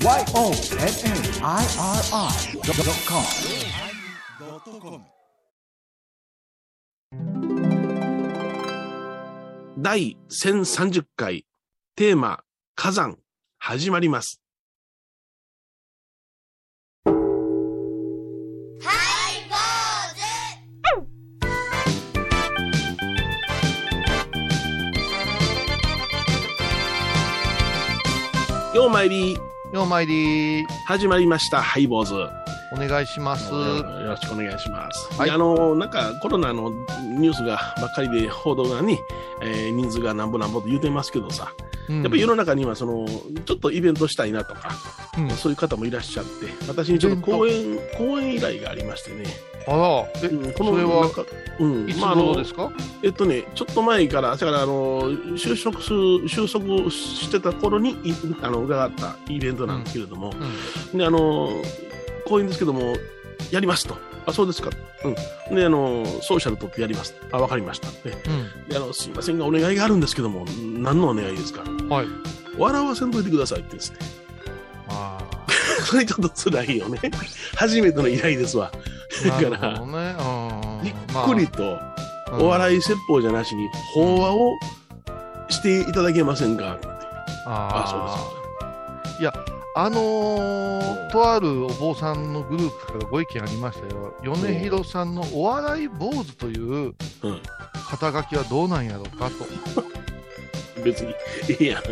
[0.00, 0.28] YONNIRI.com
[9.76, 11.44] 第1030回
[11.96, 12.44] テーマ
[12.76, 13.18] 火山
[13.58, 14.40] 始まります。
[28.74, 29.36] ようまいり
[29.72, 32.14] ようまいり始まりましたハイボーズ。
[32.72, 33.52] お願いします。
[33.52, 35.12] よろしくお願いします。
[35.18, 35.30] はい。
[35.30, 36.70] あのなんかコロナの
[37.18, 38.98] ニュースがばっかりで報道がね、
[39.42, 41.52] えー人数がなんぼなんぼと言うてますけどさ、
[41.88, 42.02] うん。
[42.02, 43.06] やっぱり世の中にはその
[43.44, 44.70] ちょっとイベントしたいなとか、
[45.16, 45.30] うん。
[45.30, 46.30] そういう方もいらっしゃって、
[46.68, 49.24] 私にちょっと講演講演依頼がありましてね、
[49.66, 51.10] あら、え、うんこそれは
[51.60, 51.88] うん。
[51.88, 52.70] いつまああの頃ですか、
[53.02, 60.32] えっとね、ちょっと前から、だからあの就職する収束してた頃にいあの伺ったイベントなんですけれども、
[60.92, 60.98] うん。
[60.98, 61.50] であの
[62.28, 62.96] 講演ですけども、
[63.50, 63.96] やりますと。
[64.26, 64.70] あ、そうですか。
[65.50, 65.56] うん。
[65.56, 67.14] で、あの、ソーシャル取ってやります。
[67.32, 67.88] あ、わかりました。
[68.08, 70.44] で、うんであの、すいませんが、お願いがあるんですけども、
[70.78, 72.06] 何のお願いですかはい。
[72.58, 73.98] 笑わせんといてくださいってですね。
[74.88, 75.18] あ
[75.84, 77.00] そ れちょっと辛いよね。
[77.54, 78.70] 初めての依頼ですわ。
[79.24, 80.16] あ、だからど、ね。
[80.18, 84.52] うんびっくりと、まあお笑い説法じゃなしに、法話を
[85.48, 86.88] していただけませんかって。
[87.46, 89.20] ああ、そうですか。
[89.20, 89.32] いや、
[89.80, 94.12] あのーとあるお坊さんのグループからご意見ありましたよ。
[94.24, 97.42] 米広さんのお笑い坊主といううん
[97.88, 99.97] 肩書きはどうなんやろうかと。
[100.84, 101.14] 別に、
[101.58, 101.82] いいやん。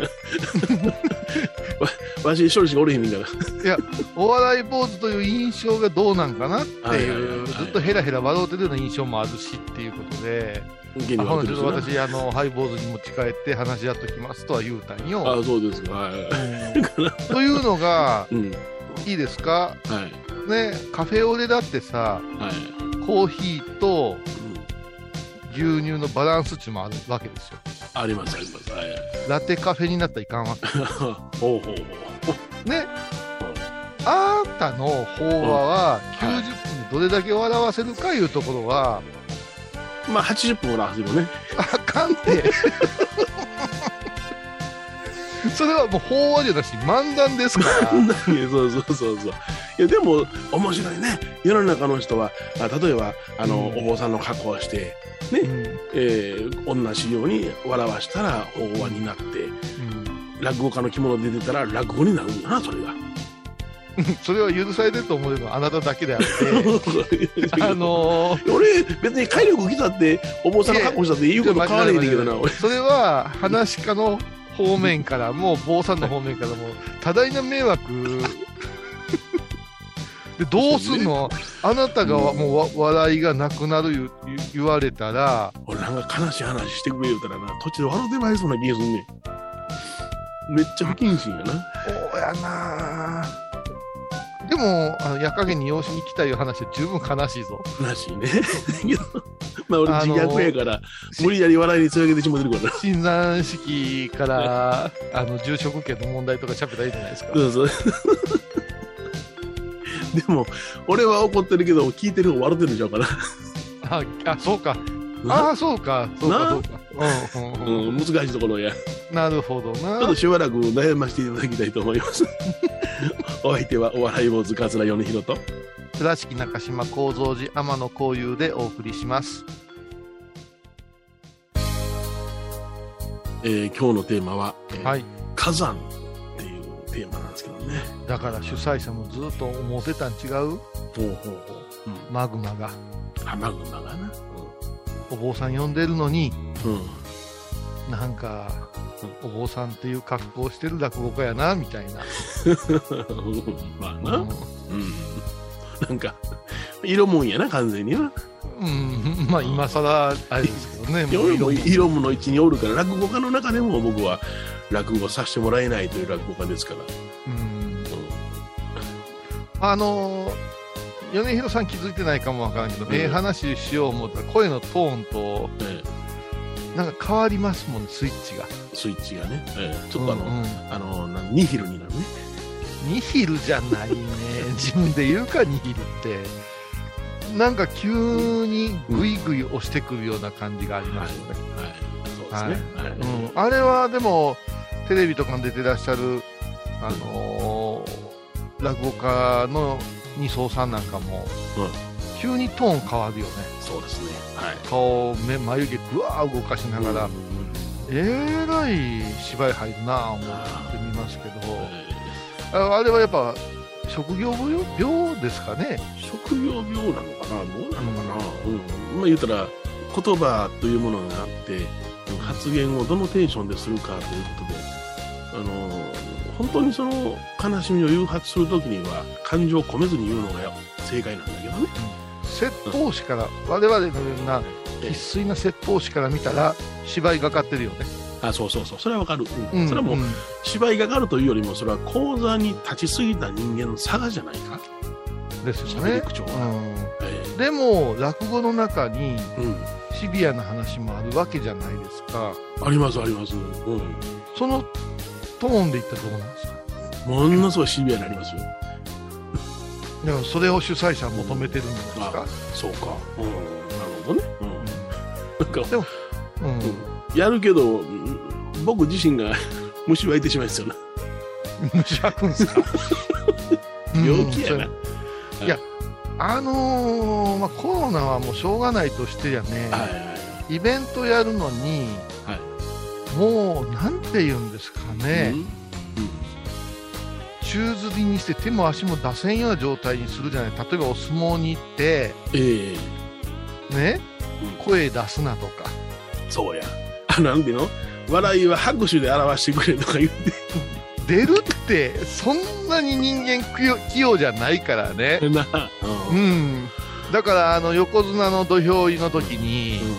[1.79, 1.89] わ
[2.23, 3.63] わし、処理しかおれへんねんから。
[3.63, 3.77] いや、
[4.15, 10.63] お笑い坊主という印象がどうなんかなってはいう、はいずっとヘラヘラ笑うてるような印象もあるしっていうことで、
[10.95, 15.39] 現にあほ分かってるしななちょっと私、あの、ハイボーズに持ち帰って話し合っときますとは言うたんよ。
[15.39, 15.91] あ、そうですか。
[15.91, 16.13] はい。
[16.13, 18.51] うんというのが、うん。
[19.05, 19.75] いいですか？
[19.85, 20.09] は
[20.47, 20.49] い。
[20.49, 23.05] ね、カフェオレだってさ、はい。
[23.05, 24.36] コーヒーとうん
[25.57, 27.57] 牛乳のバランス値もあるわけですよ。
[27.95, 28.71] あります、あります。
[28.71, 28.95] はい。
[29.27, 30.67] ラテカフェになったらいかんわけ。
[30.77, 31.71] ほうほうほ
[32.65, 32.69] う。
[32.69, 32.85] ね、
[34.05, 34.87] あなたの
[35.17, 36.51] 法話は90分で
[36.91, 39.01] どれだけ笑わせるかいうところは、
[40.07, 41.27] まあ、80分ぐらい走るね。
[41.57, 42.51] あかんて。
[45.55, 47.89] それはもう法話じゃなし漫談ですから。
[47.89, 47.97] そ
[48.63, 49.33] うそうそうそう。
[49.79, 51.19] いや、でも、面白いね。
[51.43, 54.95] 世の中の人は、あ例えば、あの、うんお坊さんの格好をして、
[55.31, 59.23] うんえー、同じように笑わしたら法話になって、
[60.41, 62.93] 落語家の着物で出てたら落語になるんだな、それが。
[64.21, 66.25] それは許されてると思うのはあなただけであって、
[67.61, 72.51] あのー俺、別に体力来たって、お坊さんの格好したって言うこと変わらないんだけどな、俺。
[72.51, 74.19] それは話し家の
[74.55, 76.55] 方面からも、坊さんの方面からも、
[77.01, 77.81] 多大な迷惑。
[80.37, 81.29] でどうすんの、
[81.63, 84.11] あなたがもうわ笑いがなくなる
[84.53, 89.07] 言われたら、俺なんか悲しい話してくれ言うたらな、途中で笑ってまいそうな気がすんね
[90.51, 90.55] ん。
[90.55, 91.45] めっちゃ不謹慎やな。
[91.45, 91.59] そ
[92.17, 93.47] うやな
[94.49, 97.61] でも、あの夜影に養子に来たいう話は十分悲しいぞ。
[97.81, 98.27] 悲しいね。
[99.67, 100.81] まあ俺自虐やから、
[101.21, 102.79] 無理やり笑いにつなげてしまってるからな。
[102.79, 107.29] 新山式から、あの住職権の問題とか喋ったらいいじゃないですか。
[107.33, 107.69] そうそう。
[110.21, 110.45] でも、
[110.87, 113.05] 俺は怒ってるけど、聞いてる方笑ってるんちゃうかな。
[113.89, 114.75] ああ、そうか。
[115.23, 115.35] な？
[115.47, 116.09] ああ、そうか。
[116.19, 116.69] そうか、うか。
[117.65, 118.73] うんうん難しいところや。
[119.11, 120.15] なるほどちょっなと。
[120.15, 122.25] しばらく悩ませていただきたいと思います。
[123.43, 125.37] お相手はお笑い坊主桂米宏と。
[125.97, 129.43] 倉敷中島幸三寺天野幸雄でお送りします。
[133.43, 135.05] えー今日のテーマは、えーはい。
[135.35, 135.77] 火山
[136.97, 137.81] テーマなんですけどね。
[138.07, 140.31] だから主催者もずっと思ってたん違う？
[140.31, 140.59] ほうほう
[140.97, 141.39] ほう。
[141.87, 142.13] うん。
[142.13, 142.71] マグマが。
[143.23, 144.11] 浜熊がな。
[145.11, 146.33] お坊さん呼んでるのに、
[146.65, 146.73] うん。
[146.73, 147.91] うん。
[147.91, 148.51] なんか、
[149.23, 152.01] お坊さんっていう格好をしてる落語家やな、みたいな。
[153.79, 154.17] まあな。
[154.17, 154.27] う
[154.71, 154.91] うん。
[155.87, 156.15] なんか、
[156.83, 158.11] 色もんやな、完全にな。
[158.65, 161.05] ん、うんまあ今更あれですけどね。
[161.37, 164.19] もう色もの位置におるから、落語家の中でも僕は
[164.71, 166.79] 落語させてもらえないという落語家ですから。
[167.27, 167.67] うん
[169.59, 175.81] あのー、米広さん気づいてないかもわからんけど、うんええ話しよう思ったら声のトーンとえ
[176.77, 178.45] なんか変わりますもんね、スイッチが。
[178.47, 179.43] えスイッチがね。
[179.57, 181.97] ええちょっとあの、うんうんあの、ニヒルになるね。
[182.87, 183.95] ニヒルじゃないね。
[184.53, 186.19] 自分で言うか、ニヒルって。
[187.37, 191.31] なんか急にグイグイ押してくるような感じがありますよね。
[191.31, 191.73] はい。
[192.17, 192.81] そうですね。
[192.81, 192.91] はい。
[192.91, 194.37] うん、あれはでも、
[194.87, 196.21] テレビとかに出てらっしゃる
[196.81, 198.07] あのー
[198.59, 199.77] 落語家の
[200.17, 201.25] 二層さんなんかも、
[201.57, 201.87] うん
[202.19, 203.31] 急にトーン変わるよね
[203.61, 204.09] そうですね。
[204.35, 204.55] はい。
[204.67, 207.11] 顔目眉毛ぐわー動かしながら、うん
[207.89, 211.31] えらい芝居入るなぁ思って見ますけど
[212.51, 213.33] あれはやっぱ
[213.87, 215.77] 職業病病ですかね。
[215.79, 217.45] ー職業病なのかな？
[217.45, 218.15] どうなのかな？
[218.45, 218.57] うん。
[218.97, 219.47] まあ言ったら、
[219.95, 221.67] 言葉というものがあって、うん
[222.21, 224.05] 発言をどのテンションでするかというこ
[224.45, 224.59] とで、
[225.33, 226.07] あのー
[226.37, 230.53] 本当にその悲しみを誘発するときには感情を込めずに言うのが
[230.85, 231.67] 正解なんだけどね。
[232.23, 233.91] 説法師から我々のよ
[234.21, 234.43] うな
[234.83, 236.53] 生粋な説法師から見たら
[236.85, 237.77] 芝居がかってるよね、
[238.21, 238.79] あ、そうそうそう。
[238.79, 239.25] それはわかる。
[239.53, 240.05] うんうんそれはもう、ん
[240.43, 244.59] 芝居がかるというよりも、それは講座に立ちすぎた人間の差がじゃないか。
[245.45, 246.31] ですよね口調が。
[247.01, 249.17] えうん、でも落語の中に。
[249.99, 252.31] シビアな話もあるわけじゃないですか
[252.63, 253.35] ありますあります。
[253.35, 253.39] う
[253.77, 253.81] ん。
[254.37, 254.63] その
[255.39, 257.09] トーンで言ったらどうなんですか？
[257.09, 258.41] ものすごいシビアになりますよ。
[260.05, 262.95] でもそれを主催者は求めてるんじゃないですか、そうか。
[263.17, 263.25] うん。
[263.25, 263.39] なる
[264.05, 264.37] ほどね。
[264.41, 264.47] うん。
[265.45, 265.61] なんか、
[266.41, 266.75] うんうん
[267.17, 268.17] やるけど、うん
[268.65, 269.33] 僕自身が
[269.87, 270.75] 虫湧いてしまいますよな。
[271.73, 272.61] 虫吐くんすか？
[273.95, 274.65] 病気やな。
[274.65, 275.59] うんいや
[276.19, 279.87] あのーまあ、コロナはもうしょうがないとしてやね、はいは
[280.49, 280.55] い。
[280.55, 281.87] イベントやるのに、
[282.25, 283.15] はい。
[283.19, 286.09] もうなんて言うんですかね、うん？
[287.43, 290.51] 宙吊りにして手も足も出せんような状態にするじゃない。
[290.51, 292.75] 例えばお相撲に行ってえ
[293.71, 293.75] え。
[293.75, 293.99] ね
[294.59, 294.65] うん。
[294.65, 295.69] 声出すなとか。
[296.29, 296.63] そうや。
[297.17, 297.69] あ、なんていうの？
[298.09, 300.31] 笑いは拍手で表してくれとか言って。
[301.07, 302.37] 出るってそん
[302.67, 303.41] なに人間
[303.93, 305.45] 器用じゃないからね、な
[306.11, 306.63] ううん。
[306.65, 306.69] ん、
[307.13, 309.95] だからあの横綱の土俵入りの時にうん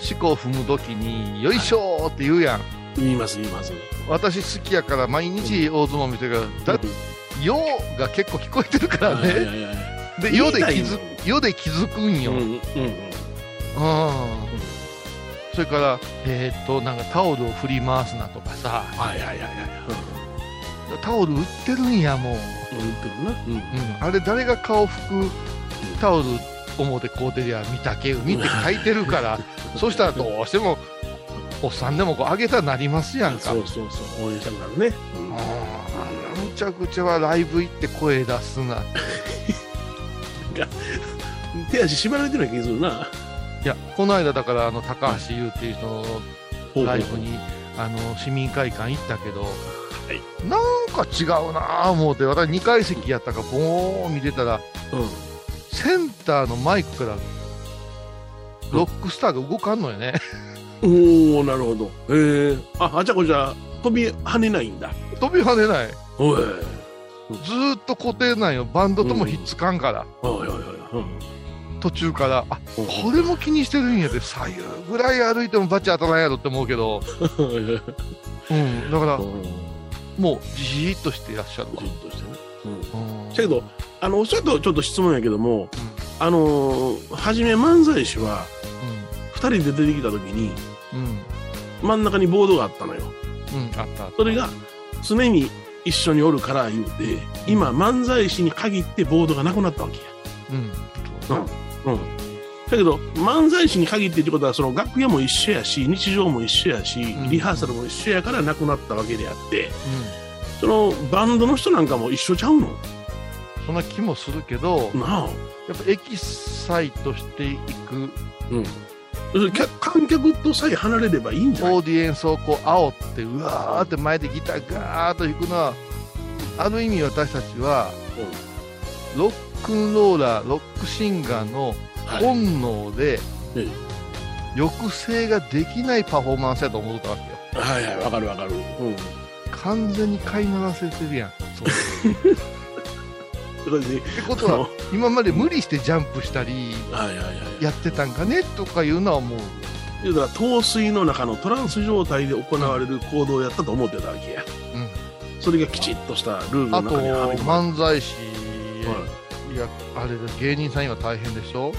[0.00, 2.60] 四股踏む時に「よいしょ!」って言うやん
[2.96, 3.72] 言います言います。
[4.08, 6.84] 私好きやから毎日大相撲見てるから「だ
[7.42, 7.58] よ」
[7.98, 9.72] が結構聞こえてるからねはいはいはいは
[10.18, 12.60] いで言いたいの世で気づ世で気づくんよ、うんうんうん。
[15.56, 19.48] うんそれから、えーっとなんかタオルを振り回すなとかさはいはいはいはい。
[21.02, 22.40] タオル売ってるんやもう、うん。
[22.78, 23.30] 言ってるな。
[23.30, 23.52] うん。
[23.54, 23.60] うん、
[24.00, 25.30] あれ誰が顔拭く
[26.00, 26.24] タオル
[26.78, 29.38] 表こうてりゃ御嶽海って書いてるから
[29.76, 30.76] そしたらどうしても
[31.62, 34.28] おっさんでもこう上げたらなりますやんかそうそうそう。
[34.28, 34.96] 応援したくなるね。
[35.18, 38.78] うんあーむちゃくちゃはライブ行って声出すなっ
[40.54, 40.66] て
[41.72, 43.08] 手足縛られてない気がするな。
[43.66, 45.86] いやこの間だからあの高橋優っていう人
[46.76, 47.36] のライブに
[47.76, 50.60] あの市民会館行ったけど、いなん
[50.94, 54.60] か違うなあ思うて私2階席やったからボーン見てたら
[54.92, 55.08] うん。
[55.76, 57.16] センターのマイクから
[58.70, 60.14] ロックスターが動かんのよね
[60.84, 61.90] おおなるほど。
[62.08, 63.52] ええあ、あちゃこちゃ
[63.82, 64.92] 飛び跳ねないんだ。
[65.18, 65.88] 飛び跳ねない
[66.20, 66.36] おい。
[67.44, 70.54] ずーっと固定なんよバンドともひっつかんから、おいおい
[70.92, 71.04] おい。
[71.86, 72.86] 途中からあうん。
[72.86, 77.00] これも気にしてるんやで左右ぐらい歩いてもバチ当たらんやろって思うけど、
[77.38, 79.66] うん、だからうん。
[80.18, 81.82] もうじーっとしていらっしゃるわ。
[81.82, 82.38] じっとしてね。
[82.64, 83.00] うん。
[83.00, 83.62] うんだけど、
[84.00, 85.68] あの、ちょっと、ちょっと質問やけども、
[86.18, 88.46] あのー、はじめ漫才師は、
[89.34, 90.50] 二人で出てきた時に、
[91.82, 93.02] 真ん中にボードがあったのよ。
[93.52, 94.16] うんあったあった。
[94.16, 94.48] それが、
[95.06, 95.50] 常に
[95.84, 96.90] 一緒におるから言うて、
[97.46, 100.02] 今、漫才師に限ってボードがなくなったわけや。
[101.30, 101.36] うん。
[101.36, 101.96] うんうん。
[101.96, 109.72] だけど、漫才師に限ってってことは、その楽屋も一緒やし、日常も一緒やし、んリハーサルも一緒やからなくなったわけであって、うん
[110.60, 112.68] そのバンドの人なんかも一緒ちゃうの？
[113.66, 115.28] そんな気もするけど、なあ。
[115.68, 118.10] やっぱエキサイトしていく
[118.50, 118.64] うん。
[119.80, 121.74] 観客とさえ離れればいいんじゃない？
[121.74, 125.74] オーディエンスをこう煽ってうわーって前でギターガーッと弾くのは
[126.56, 127.90] ある意味私たちは
[129.14, 131.74] ロックンローラーロックシンガーの
[132.06, 133.18] はい本能で
[133.56, 133.66] え
[134.56, 137.62] 抑制ができないパフォーマンスやと思ったわけよ。
[137.62, 138.52] はいはい、わかるわかる。
[138.52, 138.62] うん。
[139.50, 141.32] 完全に飼いならせてるやん。
[143.64, 146.74] それで、 ってことは今まで無理してジャンプしたり。
[147.60, 149.38] やってたんかねとかいうのはもう。
[150.02, 154.44] 言うたら、陶水の中のトランス状態で行われる行動やったと思ってたわけや。
[154.74, 154.88] うん。
[155.40, 158.14] それがきちっとしたルールの中にはめ込まれ漫才師
[158.86, 159.25] てはい
[159.58, 161.68] やあれで芸人さん今大変でしょ？
[161.68, 161.72] うん。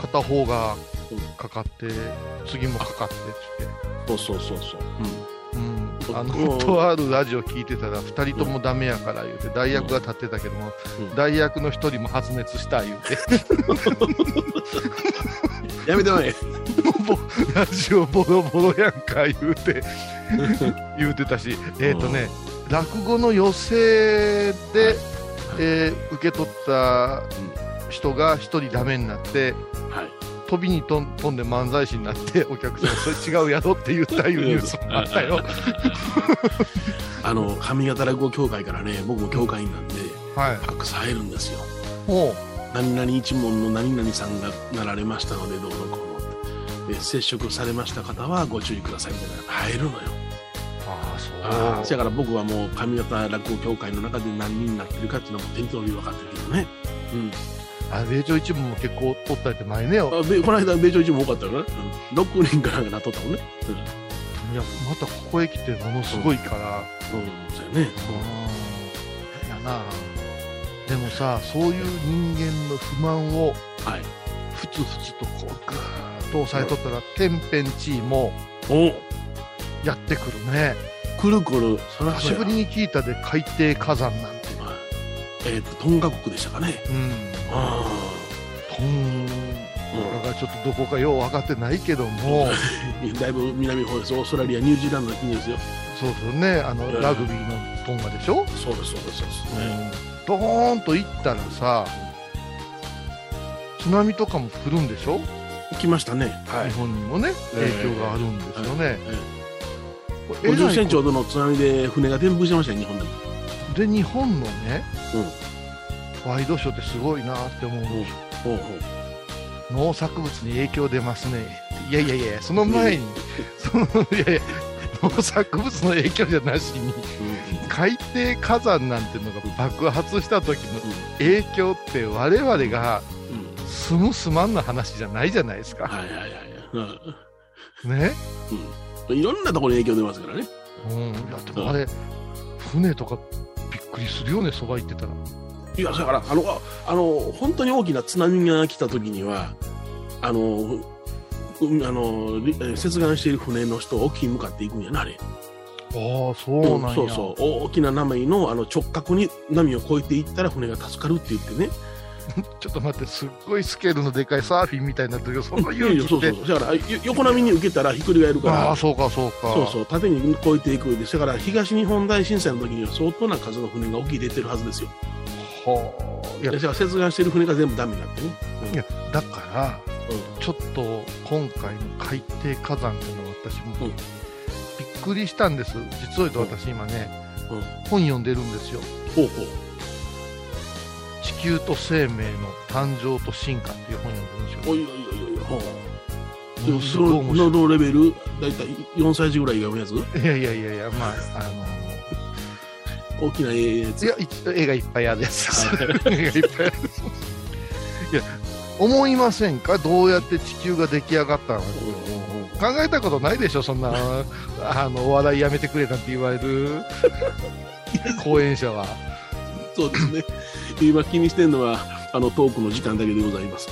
[0.00, 0.76] 片方が
[1.36, 1.88] かかって
[2.46, 3.72] 次もかかってって
[4.06, 4.80] そうそうそうそう。
[6.10, 6.28] うん、あうん。
[6.28, 11.14] のとあるラジオ聞いてたら2人ともダメやから言うて代役が立ってたけども、うん。
[11.14, 13.16] 代役の1人も発熱した言うて。
[15.86, 16.10] やめて。
[17.08, 19.82] もうラジオボロボロやんか言うて
[20.98, 21.56] 言うてたし。
[21.80, 22.28] えっ、とね、
[22.70, 23.74] 落語の寄席
[24.74, 24.94] で、
[25.58, 27.22] えー受け取った
[27.90, 29.52] 人が一人ダメになって、
[29.90, 30.10] はい。
[30.48, 35.44] 飛びに飛んで漫才師になって、お客さん、 それ違うやろって言ったいうニュースもあったよ。
[37.22, 39.94] あの、上方落語協会からね、僕も協会員なんで、
[40.34, 40.56] はい。
[40.56, 41.58] ファックス入るんですよ。
[42.06, 42.34] も
[42.74, 50.17] 何々一門の何々さんがなられましたので、どうのこうので接触されました方はご注意くださいみたいな入るのよ。
[50.88, 51.98] ああ、そう。
[51.98, 56.66] だから僕はもう上方落語協会の中で何人になってるかっていうのはもう手に取り分かってるけどね。
[57.12, 57.30] うん。
[57.90, 60.10] あ、米朝一門も結構取ったりって前ねよ。
[60.12, 61.58] あべこの間、米朝一も多かったよね。
[62.12, 63.38] うん、6人かなんかなっとったもんね。
[64.52, 66.84] いや、またここへ来てものすごいから。
[67.12, 67.90] うん、うん、そうやね。
[69.44, 69.48] うん。
[69.48, 69.82] やな。
[70.88, 73.54] でもさ、そういう人間の不満を
[73.86, 74.02] うん、はい。
[74.54, 75.56] ふつふつとこうぐーっ
[76.26, 78.32] と抑えとったら、天変地異も
[78.68, 78.92] お
[79.84, 80.74] やってくるね。
[81.20, 84.48] くるくる、そ久しぶりに聞いたで海底火山なんて。
[84.60, 84.78] はい
[85.46, 86.82] えっ、と、トンガ国でしたかね。
[86.90, 87.10] うん。
[87.52, 87.84] あ
[88.76, 89.26] トン
[90.22, 92.52] ガがちょっとどこかよう分かってないけども、あ。
[93.20, 94.14] だいぶ南の方です。
[94.14, 95.56] オーストラリア、ニュージーランドの国ですよ。
[95.98, 99.58] そうですよね、あのうんラグビーのトンガでしょ、そうです、そうです、そうです。
[99.58, 99.90] ね
[100.26, 101.86] ドーンと行ったらさ、
[103.80, 105.20] 津波とかも来るんでしょ、
[105.80, 106.26] 来ましたね。
[106.46, 108.98] は日本にもね、ええ影響があるんですよね。
[108.98, 109.37] えこれ
[110.34, 113.10] 50センチえほどの津波で船が転覆してましたよ、日本でも。
[113.74, 114.84] で、日本のね、
[116.26, 117.78] ワイドショーってすごいなって思う。
[117.78, 119.86] んですよほうほう。
[119.86, 121.46] 農作物に影響出ますね。
[121.90, 123.06] いやいやいや、その前に、
[123.58, 123.88] そのい
[124.26, 124.40] やいや、
[125.02, 126.92] 農作物の影響じゃなしに、
[127.68, 130.80] 海底火山なんてのが爆発した時の
[131.18, 133.40] 影響って我々がうん。
[133.40, 135.84] うん住む住まんの話じゃないじゃないですか。
[135.84, 136.30] はいはいはいはい。
[137.84, 137.98] うん。
[137.98, 138.12] ね？
[138.50, 140.46] うんいろんなところに影響出ますからね。
[140.90, 141.12] うん。
[141.12, 141.86] だってあれ、
[142.72, 143.18] 船とか
[143.70, 145.12] びっくりするよね、そば行ってたら。
[145.76, 149.54] いや、だから、あの、ああの、本当に大きな津波が来た時には、
[150.20, 152.40] あの、うあの、
[152.76, 155.18] 接岸している船の人、沖に向かっていくんやな、あれ。
[155.94, 156.94] ああ、そうなんや。
[156.94, 157.42] そうそう。
[157.64, 161.70] 大きな波のあの直角に波を越えていったら船が助かるって言ってね。
[162.60, 166.08] ちょっと待って、すっごいスケールのでかいサーフィンみたいになってる勇気って。
[166.08, 166.58] そうそうそう。
[166.60, 169.36] だから、よ横波に受けたらひっくり返るかああ、ら、そうか、そうか。
[169.54, 174.88] そうそう、縦に越えていくで、だから東日本大震災の時には相当な数の船が沖に出てるはずですよ。
[175.64, 175.92] は
[176.24, 176.42] あ。
[176.42, 178.28] いやで、だから接岸している船が全部ダメになってね。
[178.72, 179.80] いやだから、
[180.10, 185.74] うちょっと今回の海底火山っていうのは私もうんびっくりしたんです。
[186.00, 187.10] 実を言うと私今ね、
[187.50, 188.80] うん本読んでるんですよ。
[188.80, 188.82] ん。
[189.14, 189.46] ほうほう。
[191.38, 194.72] 地球と生命の誕生と進化っていう本読んでるんですよ。
[194.72, 195.38] おいおいおいおい。
[195.44, 195.60] ほう。
[196.70, 198.66] ものすごい面白いレベル、だいたい
[198.96, 200.18] 4歳児ぐらいが読むやつ？
[200.18, 201.42] いやいやいやいや、まあ、あ
[203.20, 204.04] の大きなやつ？
[204.04, 204.28] いや、い
[204.62, 205.68] 絵がいっぱいあるやつです。
[206.10, 208.12] 絵がいっぱいあるやつ。
[208.12, 208.22] いや、
[208.80, 209.78] 思いませんか？
[209.78, 211.66] どうやって地球が出来上がったのか
[212.72, 213.62] 考えたことないでしょ？
[213.62, 213.92] そんな、
[214.60, 216.82] あの、お笑いやめてくれなんて言われる
[218.24, 218.84] 講演者は。
[219.76, 220.24] そうですね。
[220.86, 221.78] 今気にしてるのは、
[222.12, 223.68] あの、トークの時間だけでございます。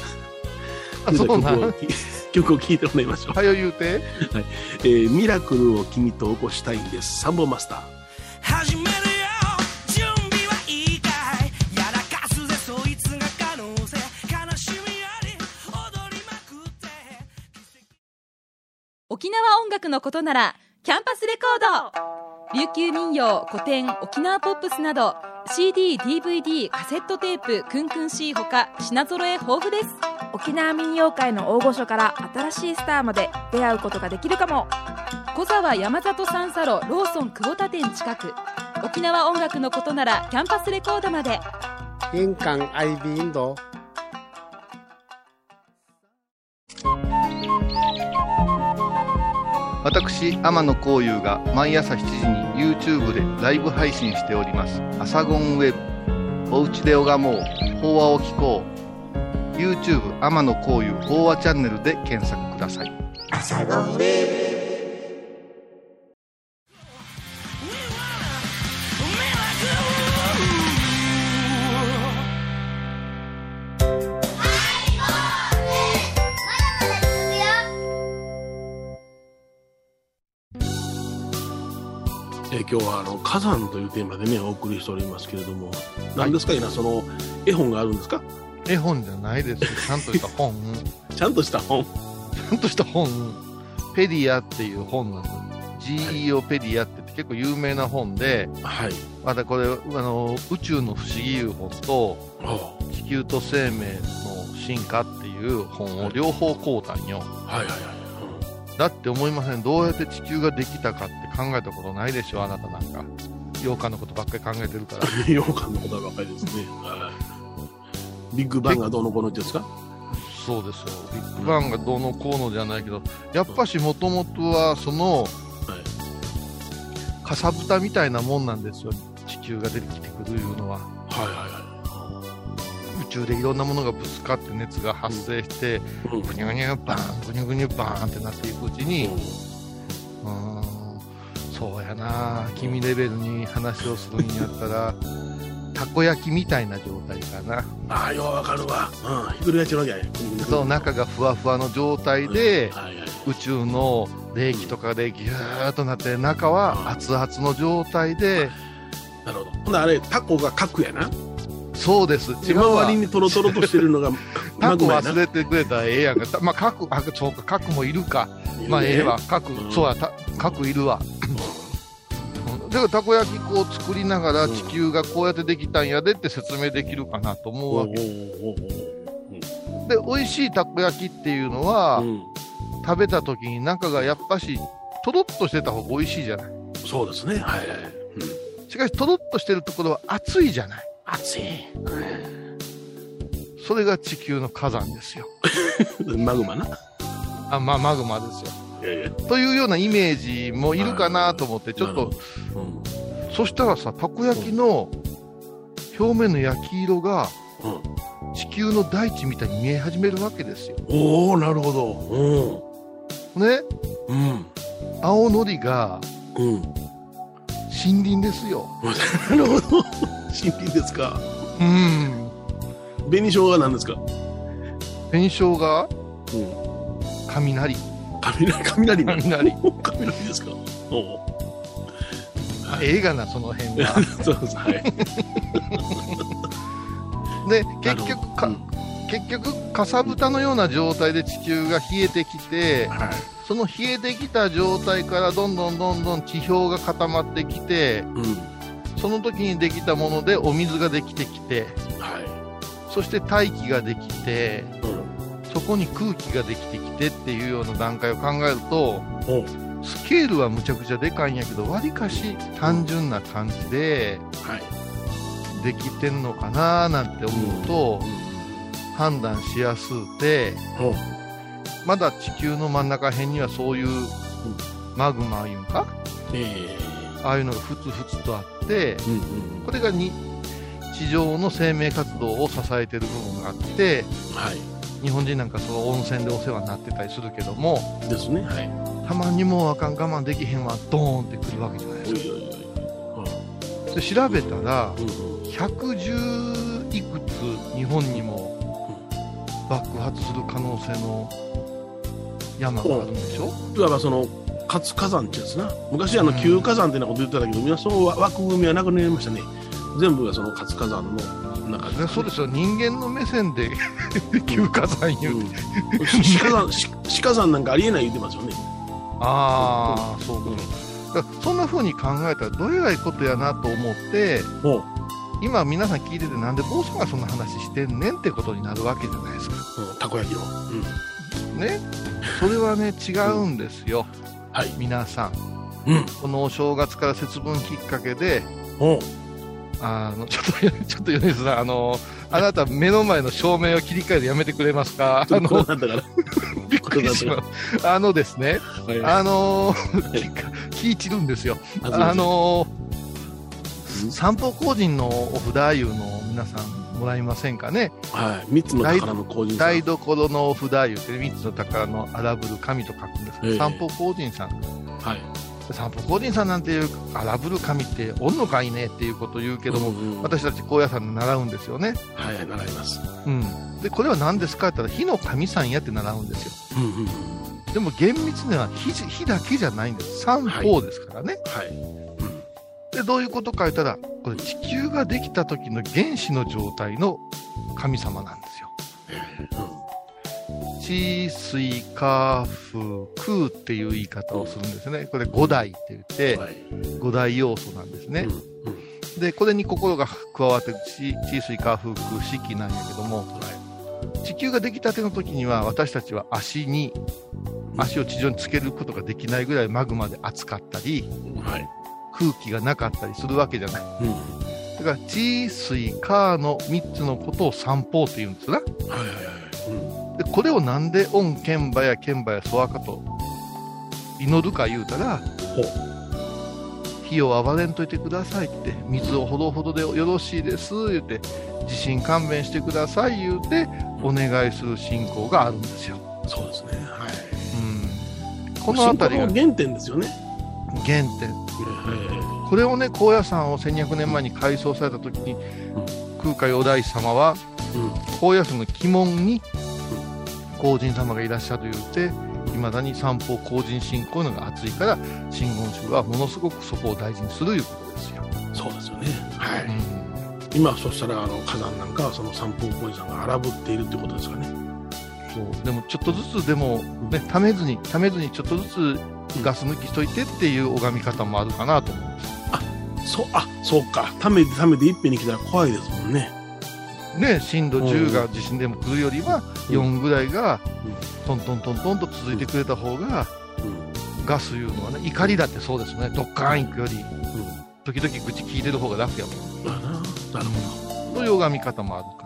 [1.06, 1.86] あ、そうなん 曲を聴
[2.32, 3.34] 曲を聴いてもらいましょう。
[3.34, 4.02] はよ言うて。
[4.84, 7.20] えーミラクルを君と起こしたいんです。
[7.20, 7.80] サンボマスター。
[8.42, 8.92] 始めるよ
[9.88, 16.86] 準備はいいかいやらかすぜそいつが可能性悲しみあり踊りまくって
[19.08, 21.92] 沖縄音楽のことならキャンパスレコー
[22.52, 25.16] ド琉球民謡古典沖縄ポップスなど
[25.54, 29.94] CD、DVD、カセットテープクンクン C ほか品揃え豊富です。
[30.32, 34.66] 沖縄民謡界の大御所から新しいスターまで出会うことができるかも。
[35.36, 38.34] 小沢山里三佐路ローソン久保田店近く。
[38.84, 41.38] 沖縄音楽のことならキャンパスレコードまで。
[42.12, 43.54] 印港 IB 印度。
[49.84, 54.80] 私、天野幸雄が毎朝7時に YouTube でライブ配信しております。
[54.98, 55.74] アサゴンウェ
[56.48, 56.56] ブ。
[56.56, 57.42] おうちで拝もう。
[57.82, 58.62] 法話を聞こ
[59.54, 59.56] う。
[59.58, 62.92] YouTube 天野幸雄法話チャンネルで検索ください。
[64.00, 64.45] えー
[82.68, 85.70] 今日はあの火山というテーマでね、お送りしておりますけれども、
[86.16, 87.04] 何ですか、今、その
[87.46, 88.20] 絵本があるんですか？
[88.68, 89.86] 絵本じゃないです。
[89.86, 90.52] ちゃんとした本。
[91.14, 91.84] ちゃんとした本？
[91.84, 93.08] ちゃんとした本。
[93.94, 95.24] ペディアっていう本なの。
[95.78, 98.92] GEO ペディアって結構有名な本で、はい。
[99.24, 99.68] またこれ、あ
[100.02, 102.16] の、宇宙の不思議いう本と、
[102.92, 107.20] 地球と生命の進化っていう本を両方買うたんよ。
[107.46, 107.95] はいはいはい。
[108.78, 109.62] だって思いません。
[109.62, 113.04] どうやって地球ができたかって考えたことないでしょ、あなたなんか。
[113.54, 115.02] 羊羹のことばっかり考えてるから。
[115.02, 115.24] うん。
[115.24, 116.50] 羊羹のことばかりですね。
[116.82, 117.10] は
[118.32, 118.36] い。
[118.36, 119.64] ビッグバンがどうのこうのですか？
[120.44, 120.86] そうですよ。
[121.12, 123.00] ビッグバンがどうのこうのじゃないけど、
[123.32, 125.28] やっぱしもともとは、その、はい。
[127.26, 128.92] かさぶたみたいなもんなんですよ。
[129.26, 130.78] 地球が出てきてくるいうのは
[133.16, 135.76] 宇宙でいろんなものがぶつかって熱が発生して、い。
[136.12, 136.22] うん。
[136.22, 139.06] ぐにゅぐにゅバーン、ぐにゅぐにゅバーンってなっていくうちに、
[140.24, 140.64] うーん、
[141.52, 144.94] そうやな君レベルに話をするんやったら、
[145.72, 147.64] たこ焼きみたいな状態かな。
[147.88, 148.90] ああ、ようわかるわ。
[149.04, 149.32] うん。
[149.34, 149.96] ひっくり返っちゃうわけや。
[150.48, 153.06] そう、中がふわふわの状態で、はいはい。
[153.26, 158.50] 宇宙の冷気とかでギューッとなって、中は熱々の状態で、
[159.24, 159.50] なるほど。
[159.50, 161.10] ほんならあれ、タコが核やな。
[161.76, 162.32] そうです。
[162.32, 162.96] 違う周わり。
[162.96, 164.10] にトロトロとしてるのが
[164.60, 166.26] タコ忘れてくれたらええやんか。
[166.26, 168.28] たまあ、核、あ、そうか、核もいるか。
[168.68, 169.18] まあ、ええわ。
[169.28, 171.00] 核、うんそうや、た核いるわ。
[171.28, 171.36] うん
[172.68, 177.92] だから、たこ焼きこう作りながらうん地球がこうやってできたんやでって説明できるかなと思うわけ。
[177.94, 178.02] で、
[180.04, 182.22] 美味しいたこ焼きっていうのは、うん
[182.84, 184.60] 食べた時に中がやっぱし、
[185.04, 186.46] とろっとしてた方が美味しいじゃない。
[186.88, 187.34] そうですね。
[187.34, 187.68] はいはい。
[188.20, 188.28] うん
[188.70, 190.84] しかし、とろっとしてるところは熱いじゃない。
[191.06, 191.42] 熱い。
[193.66, 195.26] それが地球の火山ですよ。
[196.18, 196.66] マグマな。
[197.50, 198.50] あ、まあ、マグマですよ。
[198.82, 199.10] いやいや。
[199.10, 202.10] というようなイメージもいるかなと思って、ちょっと、
[202.54, 203.32] うん。
[203.32, 204.88] そしたらさ、たこ焼きの
[205.98, 207.28] 表面の焼き色が
[207.62, 207.96] うん。
[208.34, 210.76] 地球の大地みたいに見え始めるわけですよ。
[210.90, 212.62] おおなるほねど。
[213.36, 213.46] うん。
[214.08, 214.46] うん。
[215.02, 216.00] 青のりが
[216.36, 216.62] うん。
[217.72, 218.68] 森林ですよ。
[219.30, 219.84] なるほど。
[220.36, 221.18] 新品ですか？
[221.60, 222.30] うん。
[223.10, 223.94] 紅生姜なんですか？
[225.10, 225.88] 紅生姜？
[226.34, 226.46] うん。
[227.28, 227.76] 雷。
[228.22, 229.52] 雷、雷なの雷。
[229.82, 230.50] 雷ですか。
[230.90, 231.26] おお。
[232.82, 233.94] 映画な、その辺が。
[234.22, 234.56] そうです。
[234.56, 234.82] はい。
[237.48, 238.62] で、結局か、うん
[239.08, 243.10] 結局、かさぶたのような状態で地球が冷えてきて、はい。
[243.46, 248.36] その冷えてきた状態からどんどんどんどん地表が固まってきて、うん。
[248.96, 251.66] その時にできたものでお水ができてきて、
[251.98, 252.20] は
[252.90, 254.78] そして大気ができて、い。
[254.80, 255.06] うん。
[255.52, 259.44] そこに空気ができてきてっていうような段階を考えると、お
[259.82, 264.62] スケールはむちゃくちゃでかいんやけど、わりかし単純な感じではい。
[265.62, 268.00] できてんのかななんて思うと、
[268.96, 270.94] 判断しやすうて、お
[271.86, 273.88] まだ地球の真ん中辺にはそういう
[274.96, 275.86] マグマいうんか
[276.32, 276.76] え
[277.22, 279.20] ああいうのがふつふつとあって、えうんうん。
[279.64, 280.12] これがに
[280.94, 284.56] 地上の生命活動を支えてる部分があって、はい。
[285.02, 288.42] 日本人なんかその温泉でお世話になってたりするけども、ですね。
[288.42, 288.70] はい。
[289.06, 292.20] たまにもうあかん我慢できへんわ、ドーンってくるわけじゃないですか。
[292.20, 293.94] おいおいおい。
[293.94, 295.08] で調べたら、うんうん。
[295.50, 298.56] 110いくつ日本にも
[299.68, 301.28] 爆発する可能性の
[302.58, 303.52] 山があるんでしょ？
[303.76, 304.26] いわばその
[304.66, 305.70] 活火山ってやつな。
[305.90, 309.40] 昔あの旧火山ってなこと言ってたけど、皆その枠組みはなくなりましたね。
[309.98, 312.08] 全部がその活火山の中で、ね。
[312.08, 313.70] そうですよ、人間の目線で
[314.46, 318.54] 旧火山言う、うん、死火山死死火山なんかありえない言ってますよね。
[319.20, 320.50] ああ、そうか。
[321.14, 324.42] だからそんな風に考えたらどえらいことやなと思って、
[325.42, 329.56] 今皆さん聞いててなんで坊さんがそんな話してんねんってことになるわけじゃないですか。
[329.78, 330.40] うん、たこ焼きの、
[331.54, 331.80] うん、ね。
[332.40, 334.06] それはね、違うんですよ。
[334.56, 334.72] はい。
[334.78, 335.32] 皆さん。
[335.86, 336.06] うん。
[336.22, 338.42] このお正月から節分きっかけで、
[339.82, 340.52] あの、ちょっと、
[340.88, 345.20] ちょっと米津さん、あの、あなた目の前の照明を切り替えてやめてくれますか？
[345.20, 345.62] あの、
[346.70, 347.42] びっくりしま
[347.78, 347.86] す。
[347.86, 349.04] あのですね、はい。
[349.04, 349.74] あの、
[350.70, 351.58] 気散るんですよ。
[351.82, 352.66] あの、
[354.10, 364.48] 散歩工人のお札いうのを皆さんもらいませんかねはい三つの宝の工人さん台所のお札いうて三つの宝の荒ぶる神と書くんですけど、ええ散歩工人さん。
[365.00, 365.20] はい
[365.72, 371.94] 散歩工人さんなんていう荒ぶる神っておんのかいねっていうことを言うけども、うんうん私たち高野山で習うんですよね。
[372.14, 373.80] はい習いますうん。
[373.82, 376.78] で、これは何ですかって言ったら火の神さんやって習うんですよ。
[376.78, 377.36] うんうんうん
[377.76, 380.20] でも厳密には火じ火だけじゃないんです。
[380.20, 381.36] 三方ですからね。
[381.44, 382.05] はい、
[382.96, 387.18] で、どういうことか言ったら、これ地球ができた時の原子の状態の
[387.76, 388.70] 神様なんですよ。
[389.60, 389.86] うん
[390.86, 392.78] 地水火風
[393.16, 395.06] 空っていう言い方をするんですね。
[395.06, 396.56] これ五代って言って、はい。
[397.00, 398.28] 五大要素なんですね。
[399.18, 403.26] で、これに心が加わって地地水火風空四季なんやけども、
[404.24, 406.92] 地球ができたての時には私たちは足に、
[407.76, 411.02] 足を地上につけることができないぐらいマグマで熱かったり、
[411.42, 411.68] はい。
[412.18, 413.82] 空気がなかったりするわけじゃない。
[414.00, 414.14] うん。
[414.78, 418.56] だから地水火の3つのことを三方って言うんですな。
[418.58, 419.70] はいはいはい。
[419.70, 420.16] うん。
[420.16, 423.02] でこれをなんで御剣馬や剣馬やソワカと
[424.20, 425.20] 祈るか言うたら。
[427.08, 431.20] 火を暴れんといてくださいって水をほどほどでよろしいです言って
[431.68, 433.68] 地震勘弁してください言うて
[434.02, 436.70] お願いする信仰があるんですよ、そうですね。
[436.72, 437.10] はい。
[438.48, 440.08] うん、この辺りが原点ですよね。
[440.84, 441.45] 原点は
[442.48, 445.36] これをね高野山を1200年前に改装された時に、
[446.22, 447.36] 空海お大師様は
[447.74, 447.78] い。
[447.78, 447.90] うん。
[448.20, 449.42] 高野山の鬼門に
[450.58, 452.10] 皇人様がいらっしゃる言うて
[452.54, 454.98] いまだに三方皇人信仰のが熱いから
[455.30, 459.08] 真言宗はものすごくそこを大事にするいうことですよ、そうですよね。
[459.38, 460.56] はうい。
[460.56, 464.65] 今、そしたら、あの、火山なんかは、その三方公さんが荒ぶっているってことですかね。
[465.42, 469.00] ん、そうでもちょっとずつでもねためずにためずにちょっとずつ
[469.42, 472.36] ガス抜きしといてっていう拝み方もあるかなと思うんです
[473.06, 474.12] そう、あ、そうか。
[474.18, 476.28] ためてためていっぺんに来たら怖いですもんね。
[477.16, 479.36] ね震度10が地震でも来るよりは
[479.70, 480.94] うん4ぐらいがうん
[481.26, 483.26] トントントントンと続いてくれた方が
[483.58, 484.26] うん。
[484.26, 487.04] ガスいうのはね怒りだってそうですねドッカーン行くよりうん。
[487.84, 489.90] 時々愚痴聞いてる方が楽やもんまあな。
[489.92, 492.25] なるほそういう拝み方もあるか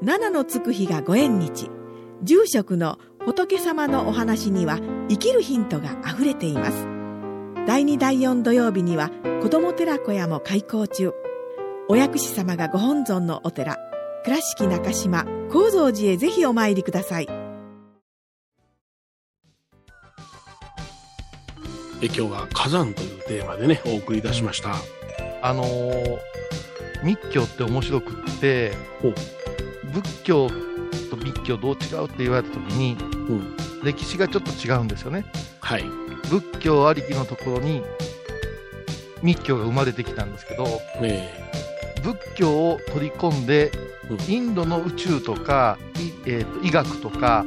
[0.00, 1.70] 七のつく日がご縁日。
[2.22, 6.86] 住職の仏様のお話には生きるヒントがあふれています。
[7.66, 9.10] 第2第4土曜日には
[9.42, 11.12] 子ども寺小屋も開校中。
[11.88, 13.76] お薬師様がご本尊のお寺。
[14.24, 17.28] 倉敷中島・高蔵寺へぜひお参りください。
[22.00, 24.76] え今日は火山というテーマでね、お送りいたしました。
[25.42, 26.18] あのー
[27.02, 28.72] 密教って面白くって
[29.92, 30.48] 仏教
[31.10, 32.96] と密教どう違うって言われた時に
[33.28, 33.56] うん。
[33.84, 35.24] 歴史がちょっと違うんですよね
[35.60, 35.84] はい。
[36.30, 37.82] 仏教ありきのところに
[39.22, 40.66] 密教が生まれてきたんですけど
[41.02, 41.30] え
[42.02, 43.70] 仏教を取り込んで
[44.10, 47.44] うんインドの宇宙とか、いえーと医学とか、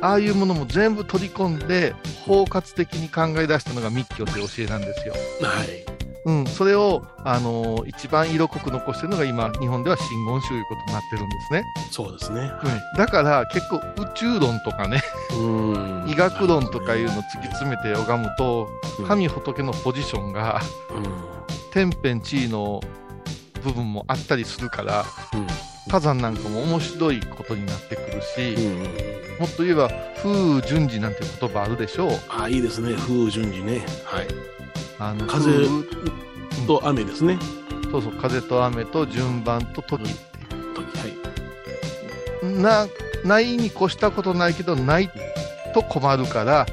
[0.00, 5.14] ああいうものも全部取り込んで包括的に考え出したのが密教という教えなんですよ。
[5.40, 5.93] えはい。
[6.26, 11.64] うん、それを、あのー一番色濃く残してるのが今日本では真言宗いうことになってるんですね。
[11.90, 12.50] そうですね。
[12.96, 15.02] だから結構宇宙論とかね、
[15.38, 16.08] うん。
[16.08, 20.60] 医学論とかいうの突き詰めて拝むと、うん神仏のポジションが
[21.72, 22.80] 天変地異の
[23.64, 25.46] 部分もあったりするから、うん。
[25.90, 28.72] 火山なんかも面白いことになってくるし、うん。
[28.72, 28.82] うん。
[29.40, 29.90] もっと言えば
[30.22, 32.10] 風順次なんて言葉あるでしょう。
[32.28, 32.94] あ、いいですね。
[32.94, 33.84] 風順次ね。
[34.04, 34.28] はい。
[35.04, 37.38] あの風風と雨ですね。
[37.90, 40.12] そうそう風と雨と順番と時って
[40.74, 42.62] 時はい。
[42.62, 42.86] な
[43.24, 45.10] ないに越したことないけどない
[45.74, 46.68] と困るからはい。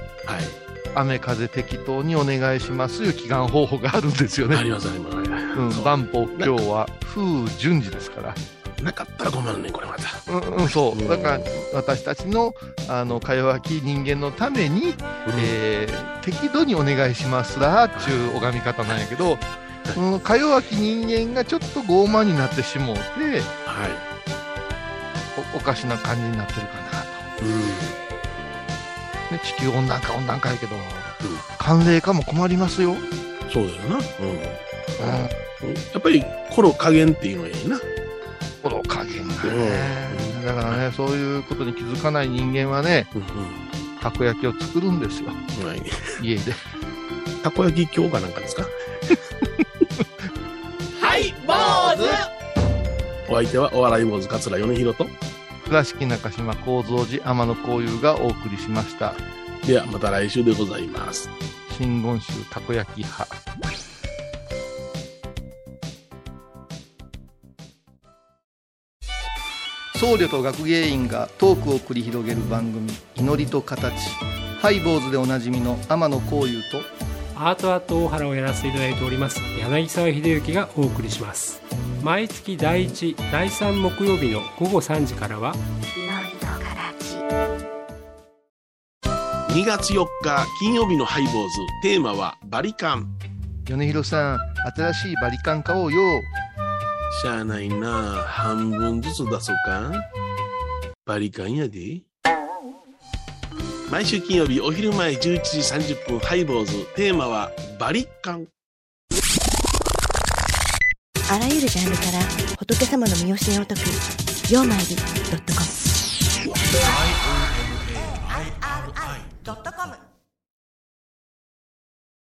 [0.96, 4.56] 雨風適当にお願いしますいう祈願方法があるんですよね。
[4.56, 5.82] ありますあります。
[5.82, 8.36] 万法今日は風順次ですから。
[8.84, 10.32] なかったら困るね、これまた。
[10.32, 11.40] うん、うん、そううんだから
[11.74, 12.56] 私たちの
[12.88, 14.96] あのか弱き人間のために、
[15.40, 19.38] えー適度にお願いしますらっちゅう拝み方なんやけど、
[19.98, 23.92] うん、か弱き人間がちょっと傲慢になってしもうてはい。
[25.56, 27.02] おおかしな感じになってるかな
[27.40, 27.60] と、うん。
[27.60, 30.76] ね、地球温暖化温暖化やけど、
[31.58, 33.00] 寒冷化も困りますよ、うん、
[33.52, 33.96] そうだよな。
[33.96, 34.02] うん。
[35.70, 37.80] やっぱり、コロ加減っていうのがいいな。
[38.64, 40.10] この加減がね、
[40.46, 43.24] だからねそういうことに気づかない人間はねうん
[44.00, 45.30] たこ焼きを作るんですよ。
[45.32, 45.82] うい。
[46.22, 46.54] 家で。
[47.44, 48.64] たこ焼き今日かなんかですか？
[51.02, 51.54] はい坊
[51.96, 53.32] 主！
[53.32, 55.08] お相手はお笑い坊主桂米宏と。
[55.66, 59.14] 倉敷中島幸三寺天野幸雄がお送りしました。
[59.66, 61.30] ではまた来週でございます。
[61.78, 63.28] 真言宗たこ焼き派
[70.02, 73.94] 僧侶と学芸員がトークを繰り広げる番組「祈りと形」
[74.60, 76.82] ハイボーズでおなじみの天野幸雄と
[77.36, 81.62] アートアート大原をやらせていただいております柳沢秀幸がお送りします。
[82.02, 85.54] 毎月第1第3木曜日の午後3時からは
[89.50, 91.40] 2月4日金曜日のハイボーズ。
[91.84, 93.06] テーマはバリカン。
[93.66, 94.40] 米広さん
[94.76, 96.02] 新しいバリカン買おうよ
[97.20, 98.24] しゃあないな。
[98.26, 99.92] 半分ずつ出そうか。
[101.06, 102.02] バリカンやで。
[103.92, 106.86] 毎週金曜日お昼前11時30分ハイボーズ。
[106.96, 108.48] テーマはバリカン。
[111.30, 112.20] あらゆるジャンルから
[112.58, 113.82] 仏様の身教えを解く
[114.52, 115.02] 「曜マイり .com」
[119.46, 119.96] 「IOMAIRI.com」